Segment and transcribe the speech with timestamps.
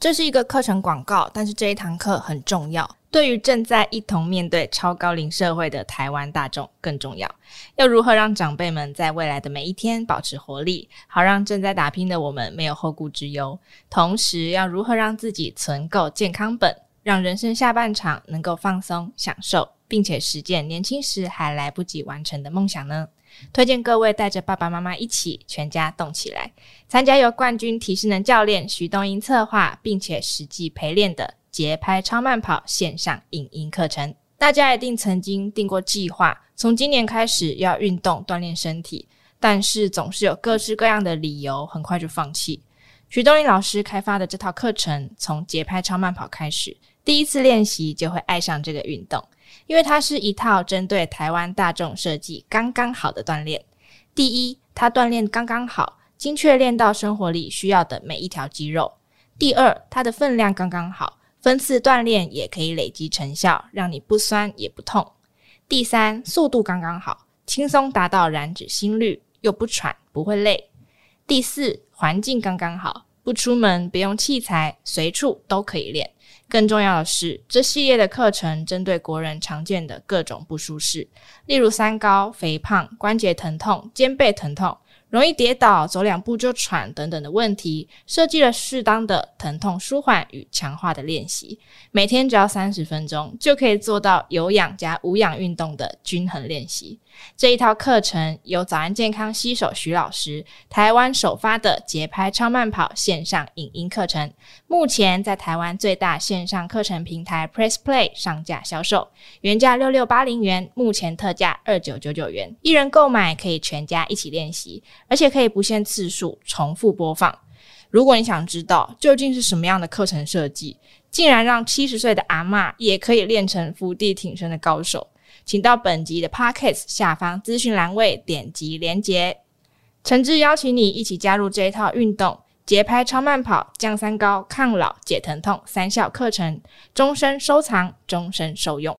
[0.00, 7.30] 这是一个课程广告，但是这一堂课很重要，对于正在一同面对超高龄社会的台湾大众更重要。
[7.76, 13.58] 要如何让长辈们在未来的每一天保持活力，好让正在打拼的我们没有后顾之忧？
[13.90, 23.06] 同时，要如何让自己存够健康本，让人生下半场能够放松享受，并且实践年轻时还来不及完成的梦想呢？
[23.52, 26.52] 推荐各位带着爸爸妈妈一起全家动起来，
[26.88, 34.14] 参加由冠军体适能教练徐东英策划并且实际陪练的节拍超慢跑线上影音课程。
[34.38, 39.06] 大家一定曾经定过计划，从今年开始要运动锻炼身体，
[39.38, 42.62] 但是总是有各式各样的理由，很快就放弃。
[43.08, 49.22] 徐东英老师开发的这套课程，从节拍超慢跑开始，第一次练习就会爱上这个运动。
[49.70, 53.64] 因为它是一套针对台湾大众设计刚刚好的锻炼。
[54.16, 58.94] 第一，它锻炼刚刚好，精确练到生活里需要的每一条肌肉；
[59.38, 65.04] 第二，它的分量刚刚好，分次锻炼也可以累积成效，让你不酸也不痛；
[65.68, 70.56] 第三，速度刚刚好，轻松达到燃脂心率，又不喘不会累；
[71.28, 76.10] 第四，环境刚刚好，不出门不用器材，随处都可以练。
[76.48, 81.06] 更重要的是，这系列的课程针对国人常见的各种不舒适，
[81.46, 84.76] 例如三高、肥胖、关节疼痛、肩背疼痛。
[85.08, 91.58] 容易跌倒、走两步就喘等等的问题，设计了适当的疼痛舒缓与强化的练习，
[91.90, 96.96] 每天只要三十分钟，就可以做到有氧加无氧运动的均衡练习。
[97.36, 104.32] 这一套课程由早安健康携手徐老师，台湾首发的节拍超慢跑线上影音课程，
[104.66, 109.08] 目前在台湾最大线上课程平台 Press Play 上架销售，
[109.40, 114.82] 原价六六八零元，目前特价二九九九元，一人购买可以全家一起练习。
[115.08, 117.36] 而且可以不限次数重复播放。
[117.90, 120.76] 如果你想知道究竟是什么样的课程设计，
[121.10, 125.04] 竟然让七十岁的阿嬷也可以练成伏地挺身的高手，
[125.50, 129.36] 请到本集的 Podcast 下方资讯栏位点击连结，
[130.04, 136.60] 诚挚邀请你一起加入这一套运动节拍超慢跑、降三高、抗老、解疼痛三效课程，
[136.94, 138.96] 终身收藏，终身受用。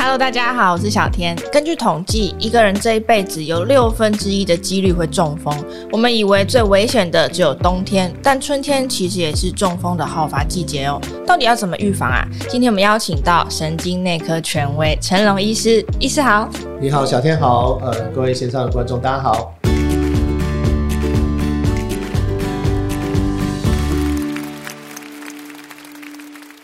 [0.00, 1.36] Hello，大家好，我是小天。
[1.52, 5.52] 根据统计，一个人这一辈子有六分之一的几率会中风。
[5.90, 11.00] 我们以为最危险的只有冬天，但春天其实也是中风的好发季节哦。
[11.26, 12.24] 到底要怎么预防啊？
[12.48, 16.48] 今天我们邀请到神经内科权威陈龙医师，医师好。
[16.80, 17.78] 你好，小天好。
[17.82, 19.57] 呃，各位线上的观众，大家好。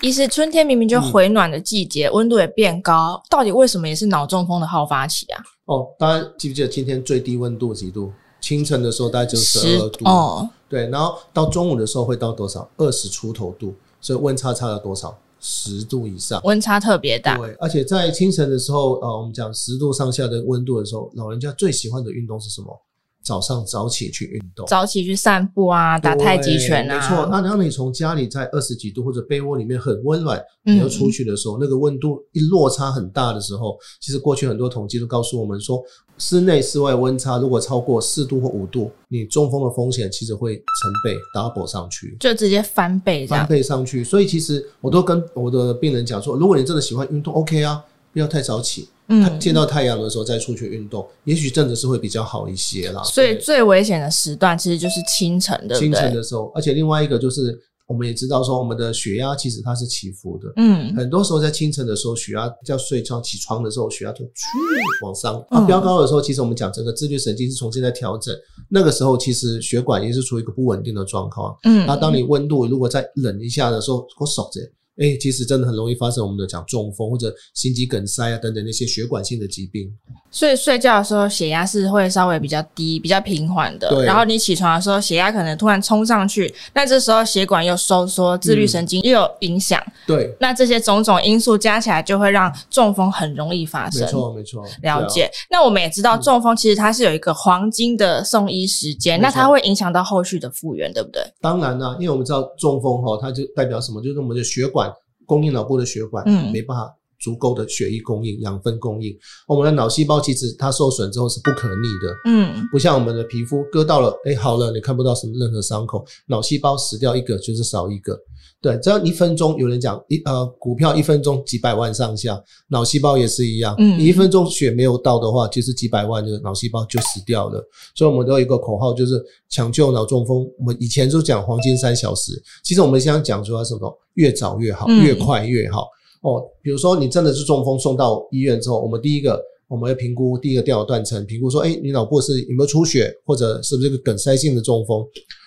[0.04, 5.42] 其实春天明明就回暖的季节，温、嗯、度也变高，到底为什么也是脑中风的好发期啊？
[5.64, 8.12] 哦，大家记不记得今天最低温度几度？
[8.38, 12.68] 清晨的时候大概就十二度哦，对，然后到中午的时候会到多少？
[12.76, 15.16] 二十出头度，所以温差差了多少？
[15.40, 17.38] 十度以上，温差特别大。
[17.38, 22.78] 对，而且在清晨的时候，呃，我们讲十度上下的温度的时候，老人家最喜欢的运动是什么？
[23.24, 27.26] 早上早起去运动，早起去散步啊，打太极拳啊，没错。
[27.30, 35.82] 那然后你从家里在二十几度或者被窝里面很温暖，你要出去的时候，嗯、那个温度一落差很大的时候，其实过去很多统计都告诉我们说，
[36.18, 44.04] 室内室外温差如果超过四度或五度，你中风的风险其实会成倍 double 上去，就直接翻倍，翻倍上去。
[44.04, 47.82] 所以其实我都跟我的病人讲说，如果你真的喜欢运动，OK 啊，
[48.14, 48.88] 不要太早起。
[49.08, 53.02] 嗯，见到太阳的时候再出去运动，也许真的是会比较好一些啦。
[53.02, 56.50] 所以最危险的时段其实就是清晨的，清晨的时候。
[56.54, 57.54] 而且另外一个就是，
[57.86, 60.50] 我们也知道说，我们的血压其实它是起伏的。
[60.56, 64.24] 嗯，很多时候在清晨的时候，血压要睡觉起床的时候，血压就
[65.02, 65.38] 往上。
[65.50, 68.34] 啊，飙高的时候，其实我们讲整个自律神经是重新在调整。
[68.70, 71.54] 那个时候，其实血管也是处于一个不稳定的状况。
[71.64, 74.62] 嗯，那当你温度如果再冷一下的时候，我守着。
[74.96, 79.92] 哎、其实真的很容易发生我们的讲中风或者心肌梗塞啊等等那些血管性的疾病。
[80.34, 83.88] 所以睡觉的时候血压是会稍微比较低、比较平缓的。
[83.88, 84.04] 对。
[84.04, 89.80] 然后你起床的时候血压可能突然冲上去，那这时候血管又收缩，自律神经又有影响。
[90.08, 90.36] 对、嗯。
[90.40, 94.02] 那这些种种因素加起来，就会让中风很容易发生。
[94.02, 94.64] 没错，没错。
[94.82, 95.30] 了解。
[95.48, 101.22] 那我们也知道，中风其实它是有一个黄金的送医时间，那它会影响到后续的复原，对不对？
[101.40, 104.02] 当然啦、啊，因为我们知道中风哈，它就代表什么？
[104.02, 104.92] 就是我们的血管。
[105.26, 106.94] 供应脑部的血管，嗯，没办法
[107.24, 109.16] 足够的血液供应、养分供应。
[109.48, 116.04] 我们的脑细胞其实它受损之后是不可逆的，嗯，不像我们的皮肤割到了，哎，好了，你看不到什么任何伤口。
[116.26, 118.14] 脑细胞死掉一个就是少一个。
[118.60, 123.74] 对，只要一分钟，有人讲一呃，股票一分钟几百万上下，脑细胞也是一样。
[123.78, 127.62] 嗯，你一分钟血没有到的话，其实几百万的脑细胞就死掉了。
[127.94, 130.46] 所以我们都有一个口号，就是抢救脑中风。
[130.58, 133.98] 我们以前就讲黄金三小时，其实我们现在讲说什么？
[134.14, 135.82] 越早越好，越快越好。
[135.82, 135.90] 嗯、
[136.24, 139.40] 哦，比如说你真的是中风送到医院之后，我们第一个。
[139.66, 145.02] 我们要评估第一个电脑断层，评估说，哎，你脑部是有没有出血，或者是不是一个梗塞性的中风？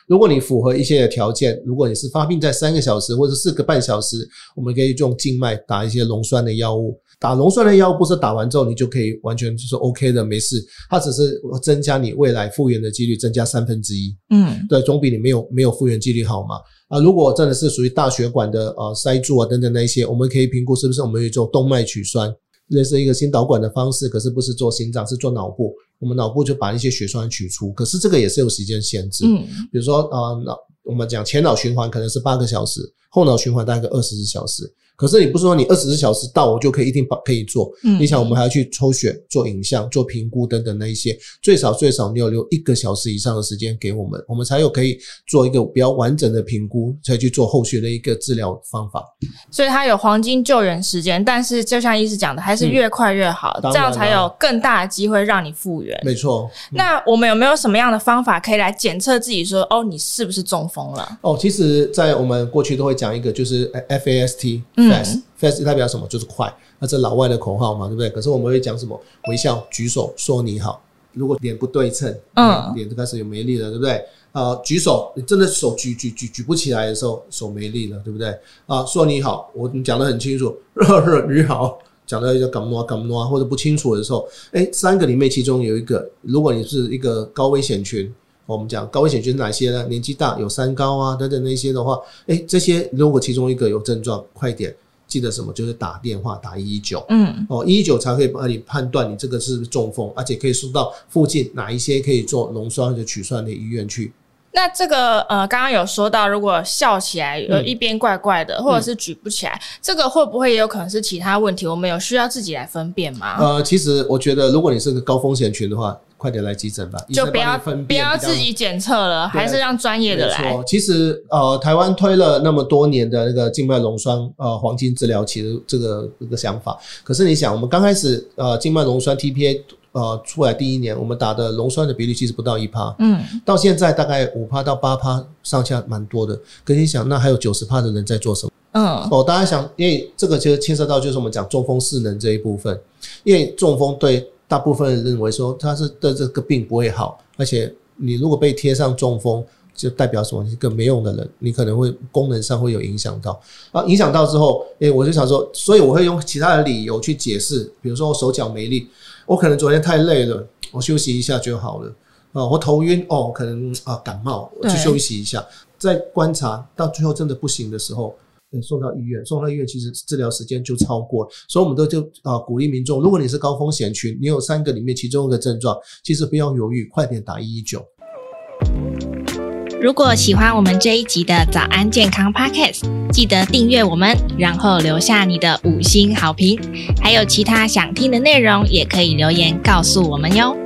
[0.08, 7.00] 如果你符合一些条件，如果你是发病在三个小时或者四个半小时，我们可以用静脉打一些溶栓的药物。
[7.20, 14.16] 打溶栓的药物不是打完之后你就可以完全就是 OK 的，没事，它只是增加你未来复原的几率增加三分之一。
[14.30, 16.56] 嗯，对，总比你没有没有复原几率好嘛。
[16.90, 22.34] 啊，如果真的是属于大血管的呃塞住啊等等那一些，我们可以评估是不是我们有做动脉取栓。
[22.68, 25.74] 类似一个心导管的方式，可是不是做心脏，是做脑部。
[26.00, 29.26] 我们脑部就把一些血栓取出，可是这个也是有时间限制。
[29.26, 29.42] 嗯，
[29.72, 34.64] 比如说啊，脑、呃、我们讲前脑循环可能是八个小时，后脑循环大概二十四小时。
[34.98, 44.98] 可是你不是说你二十四小时到我就可以一定把可以做，嗯，你想我们还要去抽血、做影像、做评估等等那一些，最少最少你要留一个小时以上的时间给我们，我们才有可以
[45.28, 49.06] 做一个比较完整的评估，才去做后续的一个治疗方法。
[49.52, 55.96] 所以它有黄金救援时间，但是就像医师讲的，还是越快越好，嗯，这样才有更大的机会让你复原。
[56.04, 56.50] 没错。
[56.72, 61.20] 那我们有没有什么样的方法可以来检测自己说，哦，你是不是中风了？
[61.22, 64.87] 哦，其实，在我们过去都会讲一个，就是 FAST，嗯。
[64.90, 66.08] Fast fast 代表什么？
[66.08, 66.52] 就是快。
[66.80, 68.10] 那这老外的口号嘛，对不对？
[68.10, 69.00] 可是我们会讲什么？
[69.30, 70.82] 微笑、举手、说你好。
[71.14, 74.04] 如果脸不对称，嗯，脸就开始有没力了，对不对？
[74.32, 78.38] 啊，举手，你真的手举举举举不起来的时候，手没力了，对不对？
[78.68, 80.56] 啊，说你好，我你讲的很清楚，
[81.28, 88.14] 你好，讲的要干嘛干嘛，或者不清楚的时候，诶，三个里面其中有一个，如果你是一个高危险群。
[88.48, 89.86] 我们讲高危险群是哪些呢？
[89.88, 94.74] 年纪大、有三高啊等等那些的话，诶，这些如果其中一个有症状，快点
[95.06, 95.52] 记得什么？
[95.54, 104.14] 就是打电话打一一九，嗯，哦，一一九才可以帮你判断你这个是不是中风，而且可以送到附近哪一些可以做溶栓或者取栓的医院去。
[104.54, 111.68] 那这个呃，刚刚有说到，如果笑起来有一边怪怪的，嗯、或者是举不起来，嗯，这个会不会也有可能是其他问题？
[111.68, 113.38] 我们有需要自己来分辨吗？
[113.40, 120.62] 呃，其实我觉得，如果你是个高风险群的话，快点来急诊吧，就不要不要自己检测了，还是让专业的来。
[120.66, 129.62] 其实呃，台湾推了那么多年的那个静脉溶栓呃黄金治疗其实这个这个想法，可是你想，我们刚开始呃静脉溶栓 TPA。
[129.94, 136.40] 呃，出来第一年，我们打的溶栓的比例其实不到一趴，嗯，到现在大概五趴到八趴上下，蛮多的。
[136.64, 138.52] 可你想，那还有九十趴的人在做什么？
[138.74, 142.80] 嗯，哦，大家想，因为这个其实牵涉到就是我们讲中风势能这一部分，
[143.24, 149.44] 因为中风对大部分人认为说他是的这个病不会好，而且你如果被贴上中风，
[149.76, 150.44] 就代表什么？
[150.46, 153.40] 一个没用的人，你可能会功能上会有影响到
[153.72, 158.88] 啊，影响到之后，诶，我就想说，所以我会用其他的理由去解释，比如说我手脚没力。
[159.26, 161.94] 我可能昨天太累了，我休息一下就好了。
[162.32, 165.46] 啊，我头晕哦，可能啊感冒，我去休息一下，
[165.78, 168.16] 再观察到最后真的不行的时候，
[168.62, 169.26] 送到医院。
[169.26, 177.86] 送到医院其实治疗时间就超过了，所以我们都就啊鼓励民众，如果你是高风险群，你有三个里面其中一个症状，其实不要犹豫，快点打一一九。
[179.80, 186.60] 如果喜欢我们这一集的早安健康 Podcast，记得订阅我们，然后留下你的五星好评。
[187.00, 190.58] 还有其他想听的内容，也可以留言告诉我们哟。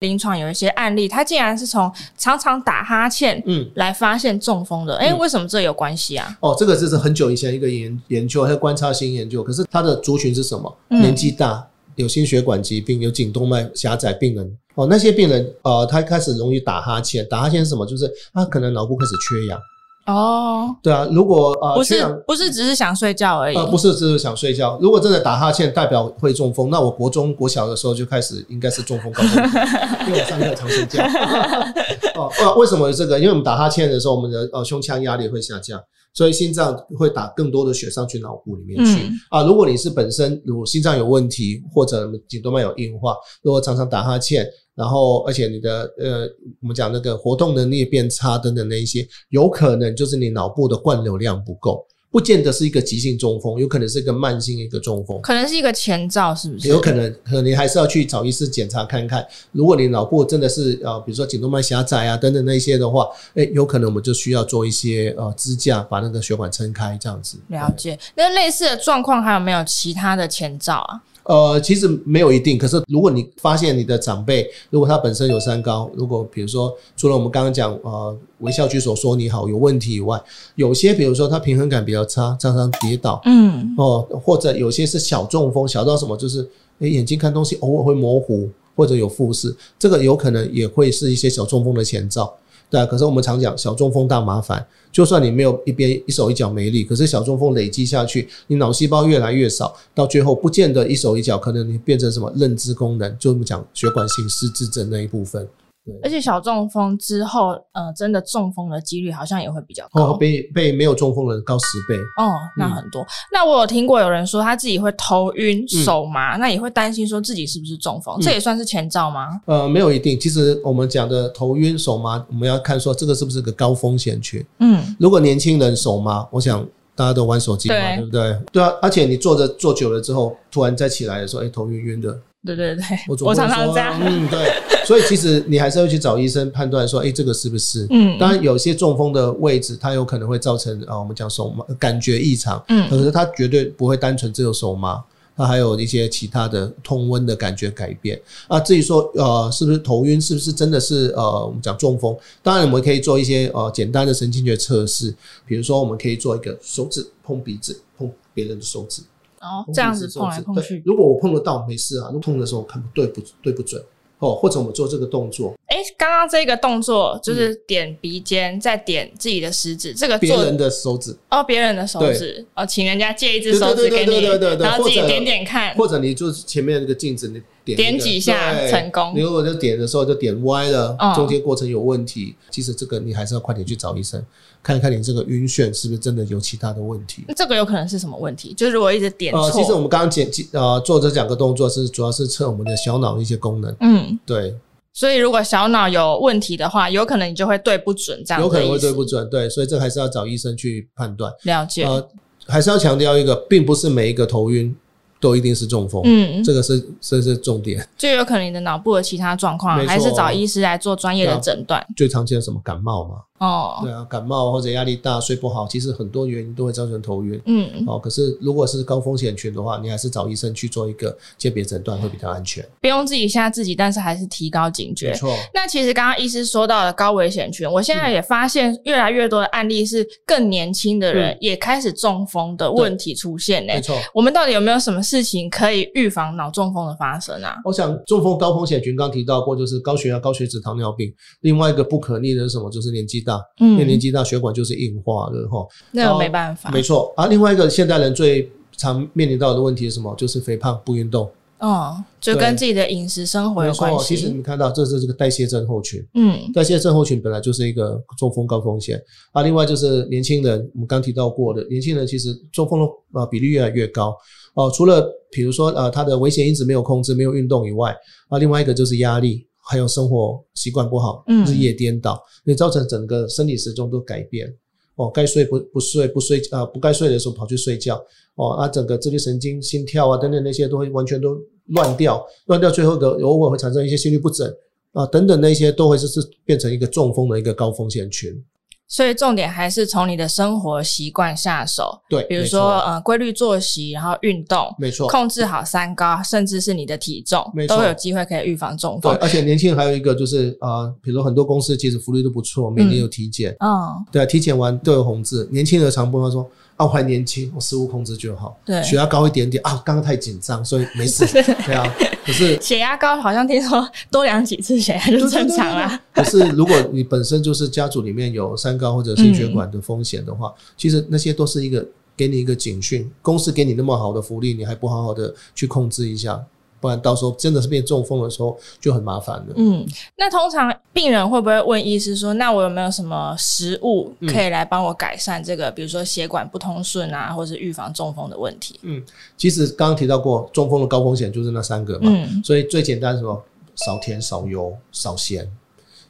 [0.00, 4.96] 临床有一些案例，他竟然是从常常打哈欠，嗯，来发现中风的。
[4.96, 6.36] 哎、嗯，为什么这有关系啊？
[6.40, 9.42] 哦，这个就是很久以前一个研研究，还有观察性研究。
[9.42, 10.76] 可是他的族群是什么？
[10.90, 11.66] 嗯、年纪大。
[11.96, 17.26] 有心血管疾病、有颈动脉狭窄病人哦，那些病人呃，他开始容易打哈欠。
[17.28, 17.84] 打哈欠是什么？
[17.84, 19.60] 就是他可能脑部开始缺氧。
[20.08, 24.78] 哦，对啊，如果呃不是不是只是想睡觉而已，呃，不是只是想睡觉。
[24.80, 29.44] 如果真的打哈欠代表会中风，那我国中国小的时候就开始应该是中风高峰，
[30.08, 31.02] 因为我上课常睡觉。
[32.16, 33.18] 哦，呃，为什么有这个？
[33.18, 35.78] 因为我们打哈欠的时候，我们的呃胸腔压力会下降。
[36.14, 39.42] 所以心脏会打更多的血上去脑部里面去、嗯、啊。
[39.44, 44.44] 如果你是本身如果心脏有问题，或者颈动脉有硬化，如果常常打哈欠，
[44.78, 46.28] 然后而且你的呃，
[46.62, 51.84] 我们讲那个活动能力变差等等那一些，有可能就是你脑部的灌流量不够。
[52.10, 56.66] 不见得是一个急性中风，有可能是一个慢性一个中风，可能是一个前兆，是不是？
[56.66, 59.24] 有可能，可能你还是要去找医师检查看看。
[59.52, 67.36] 如果你脑部真的是呃，比如说颈动脉狭窄啊等等那些的话，诶，有可能我们就需要做一些呃支架，把那个血管撑开这样子。
[67.48, 67.98] 了解。
[68.14, 71.02] 那类似的状况还有没有其他的前兆啊？
[71.28, 72.56] 呃，其实没有一定。
[72.56, 80.18] 可是如果你发现你的长辈，如果他本身有三高，如果比如说除了我们刚刚讲呃微笑举手说你好有问题以外，
[80.54, 92.34] 有些比如说他平衡感比较差，常常跌倒，嗯，哦，或者有些是小中风，小到什么就是诶眼睛看东西偶尔会模糊，或者有复视，这个有可能也会是一些小中风的前兆。
[92.70, 105.48] 对啊，可是我们常讲小中风大麻烦，就算你没有一边一手一脚没力，可是小中风累积下去，你脑细胞越来越少，到最后不见得一手一脚，可能你变成什么认知功能，就我们讲血管性失智症那一部分。
[106.02, 111.96] 而且小中风之后，呃，真的中风的几率好像也会比较高，哦、比比没有中风的人高十倍。
[112.16, 113.02] 哦，那很多。
[113.02, 119.40] 嗯、那我有听过有人说他自己会头晕、手麻，嗯、那也会担心说自己是不是中风，嗯、这也算是前兆吗？
[119.46, 120.18] 呃，没有一定。
[120.18, 124.44] 其实我们讲的头晕、手麻，我们要看说这个是不是个高风险群。
[124.60, 128.38] 嗯，如果年轻人手麻，我想大家都玩手机嘛，对，对不对？
[128.52, 132.18] 对啊，而且你坐着坐久了之后，突然再起来的时候，哎，头晕晕的。
[132.46, 134.00] 对对对，我，我常常这样。
[134.00, 134.48] 嗯，对，
[134.86, 137.86] 所以其实你还是要去找医生判断说，哎，这个是不是？
[137.90, 142.64] 嗯，当然有些中风的位置，它有可能会造成啊，我们讲手麻感觉异常。
[142.68, 145.02] 嗯，可是它绝对不会单纯只有手麻，
[145.36, 148.18] 它还有一些其他的痛温的感觉改变。
[148.46, 152.16] 啊，至于说呃，是不是头晕，是不是真的是呃，我们讲中风？
[152.40, 155.12] 当然我们可以做一些呃简单的神经学测试，
[155.44, 159.02] 比如说我们可以做一个手指碰鼻子，碰别人的手指。
[159.40, 163.82] 哦，这样子碰来碰去，如果我碰得到没事啊，如果碰的时候看不对不对不准
[164.18, 174.24] 哦，或者我们做这个动作，哎，刚刚这个动作就是点鼻尖，嗯、再点自己的食指，这个做别人的手指哦，别人的手指哦，请人家借一只手指给你，
[174.60, 177.40] 然后自己点点看，或者，或者你就是前面那个镜子你。
[177.76, 179.12] 点几下成功。
[179.14, 184.24] 你如果就点的时候就点歪了，中间过程有问题，其实这个你还是要快点去找医生，
[184.62, 187.24] 看一看你这个晕眩是不是真的有其他的问题。
[187.36, 188.54] 这个有可能是什么问题？
[188.54, 189.42] 就是如果一直点错。
[189.42, 193.74] 呃，其实我们刚刚讲呃做这两个动作是主要是测我们的小脑的一些功能。
[193.80, 194.54] 嗯，对。
[194.92, 198.42] 所以如果小脑有问题的话，有可能你就会对不准这样。
[198.42, 201.32] 有可能会对不准，对，所以这还是要找医生去判断。
[201.44, 201.84] 了解。
[201.84, 202.08] 呃，
[202.48, 204.74] 还是要强调一个，并不是每一个头晕。
[205.20, 211.84] 都一定是中风，嗯，这个是这是重点，就有可能你的脑部的其他状况，还是找医师来做专业的诊断。
[211.96, 213.16] 最常见的什么感冒嘛？
[213.38, 217.40] 哦，对啊，感冒或者压力大、睡不好，其实很多原因都会造成头晕。
[217.46, 222.64] 嗯，哦，可是如果是高风险群的话，你还是找医生去做一个鉴别诊断会比较安全。
[222.80, 225.10] 不用自己吓自己，但是还是提高警觉。
[225.10, 225.34] 没错。
[225.54, 233.72] 那其实刚刚医师说到的高危险群，我现在也发现越来越多的案例是更年轻的人也开始中风的问题出现呢。
[233.74, 233.96] 没错。
[234.14, 237.54] 我们到底有没有什么事情可以预防脑中风的发生啊？
[237.64, 241.12] 我想中风高风险群刚提到过，就是高血压、高血脂、糖尿病。
[241.42, 242.68] 另外一个不可逆的是什么？
[242.70, 243.38] 就是年纪大。
[243.60, 243.72] 嗯。
[243.72, 245.66] 因为年纪大，血管就是硬化了哈。
[245.92, 246.70] 那个没办法。
[246.70, 250.14] 没错啊，另外一个现代人最常面临到的问题是什么？
[250.16, 251.30] 就是肥胖不运动。
[251.60, 254.14] 哦，就跟自己的饮食生活有关系。
[254.14, 256.00] 其实你们看到，这是这个代谢症候群。
[256.14, 258.96] 嗯，代谢症候群本来就是一个中风高风险
[259.32, 259.42] 啊。
[259.42, 262.86] 另外就是年轻人，我们刚提到过的，年轻人其实中风的
[263.20, 264.14] 啊比例越来越高
[264.54, 264.70] 哦。
[264.72, 267.92] 除了比如说呃他的危险因子没有控制、没有运动以外
[268.28, 274.50] 啊，另外一个就是压力，还有生活习惯不好，日夜颠倒，你造成整个生理时钟都改变。
[274.96, 278.02] 哦，该睡不不睡，不睡啊，不该睡的时候跑去睡觉。
[278.36, 284.50] 哦，啊，整个自律神经、心跳啊等等那些都会完全都乱掉，乱掉，最后的偶尔会产生一些心律不整
[284.92, 288.32] 啊等等那些都会是是变成一个中风的一个高风险群。
[288.88, 299.14] 所以重点还是从你的生活习惯下手，对，比如说呃规律作息，然后运动，没错，控制好三高，甚至是你的体重，没错，都有机会可以预防中风。
[299.14, 305.48] 对，而且年轻人还有一个就是啊、呃，比如说很多公司其实福利都不错，每年有体检，嗯，对，体检完都有红字。
[305.52, 306.48] 年轻人常不他说。
[306.78, 308.58] 啊，我还年轻，我食物控制就好。
[308.64, 311.26] 对，血压高一点点啊，刚刚太紧张，所以没事。
[311.66, 311.84] 对啊，
[312.24, 316.00] 可是血压高，好像听说多量几次血压就正常啦。
[316.14, 321.84] 可是如果你本身就是家族里面有三高或者心血管的风险的话，嗯、其实那些都是一个
[322.16, 323.10] 给你一个警讯。
[323.20, 326.40] 公司给你那么好的福利，你还不好好的去控制一下。
[326.80, 329.46] 不然到时候真的是变中风的时候就很麻烦了。
[329.56, 338.78] 嗯，那通常病人会不会问医师说，那我有没有什么食物可以来帮我改善这个，嗯、比如说血管不通顺啊，或是预防中风的问题？
[338.82, 339.02] 嗯，
[339.36, 342.10] 其实刚刚提到过，中风的高风险就是那三个嘛。
[342.12, 343.42] 嗯，所以最简单是什么？
[343.76, 345.48] 少甜、少油、少咸。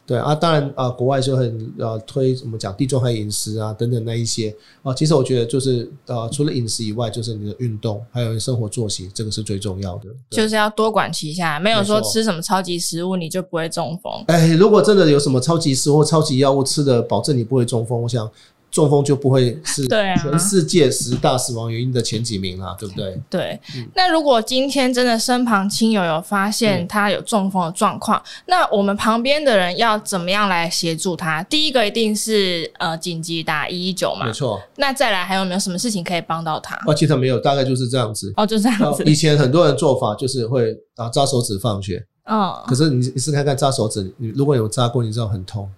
[0.09, 10.05] 对啊，当然啊，国外就很呃推怎么讲地中海饮食啊等等那一些啊，其实我觉得就是呃除了饮食以外，就是你的运动还有生活作息，这个是最重要的。
[10.31, 14.11] 就是要多管齐下，没有说吃什么超级食物你就不会中风。
[14.29, 18.27] 哎，如果真的有什么超级食物、超级药物吃的保证你不会中风，我想
[18.71, 23.21] 中风就不会是全世界十大死亡原因的前几名啦，对不对？
[23.31, 23.61] 对。
[23.95, 31.43] 那如果今天真的身旁亲友有发现他有中风的状况，那我们旁边的人要怎么样来协助他？
[31.45, 34.61] 第一个一定是呃紧急打一一九嘛，没错。
[34.77, 36.79] 那再来还有没有什么事情可以帮到他？
[36.87, 38.33] 哦，其实没有，大概就是这样子。
[38.37, 39.03] 哦，就这样子。
[39.05, 42.63] 以前很多人做法就是会啊扎手指放血，哦。
[42.67, 45.69] 可是你你试看看扎手指，你如果有扎过，你知道很痛。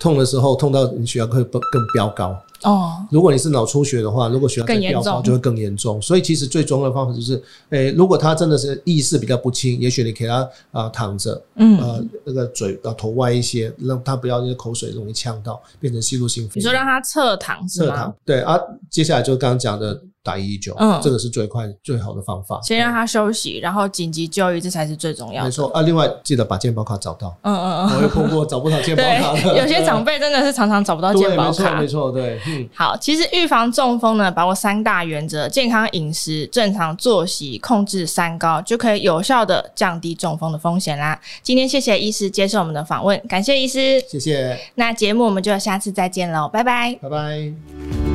[0.00, 2.36] 痛的时候，痛到你血压会更更飙高。
[2.64, 3.04] 哦。
[3.10, 6.00] 如果你是脑出血的话，如果血压再飙高，就会更严重。
[6.00, 7.34] 所以其实最重要的方法就是，
[7.70, 10.36] 诶、欸，如果他真的是意识比较不清，也许你给他
[10.72, 16.60] 啊、呃、躺着，嗯，呃，那个嘴啊头歪一些，让他不要那个口水容易呛到，变成吸入性肺炎。
[16.60, 17.86] 你说让他侧躺是吗？
[17.86, 18.58] 侧躺，对啊。
[18.88, 20.00] 接下来就刚刚讲的。
[20.22, 22.60] 打一一九，嗯，这个是最快最好的方法。
[22.62, 25.48] 先让他休息，然后紧急就医，这才是最重要的。
[25.48, 27.34] 没错啊，另外记得把健保卡找到。
[27.40, 31.80] 嗯嗯嗯，我有碰过找不到健保卡的，有些长辈真的是常常找不到健保卡。
[31.80, 32.38] 没错没错，对。
[32.50, 41.18] 嗯，好，其实预防中风呢，包括三大原则：健康饮食、正常作息、控制三高，就可以有效的降低中风的风险啦。
[41.42, 44.58] 今天谢谢医师接受我们的访问，感谢医师，谢谢。
[44.74, 48.09] 那节目我们就下次再见喽，拜拜，拜拜。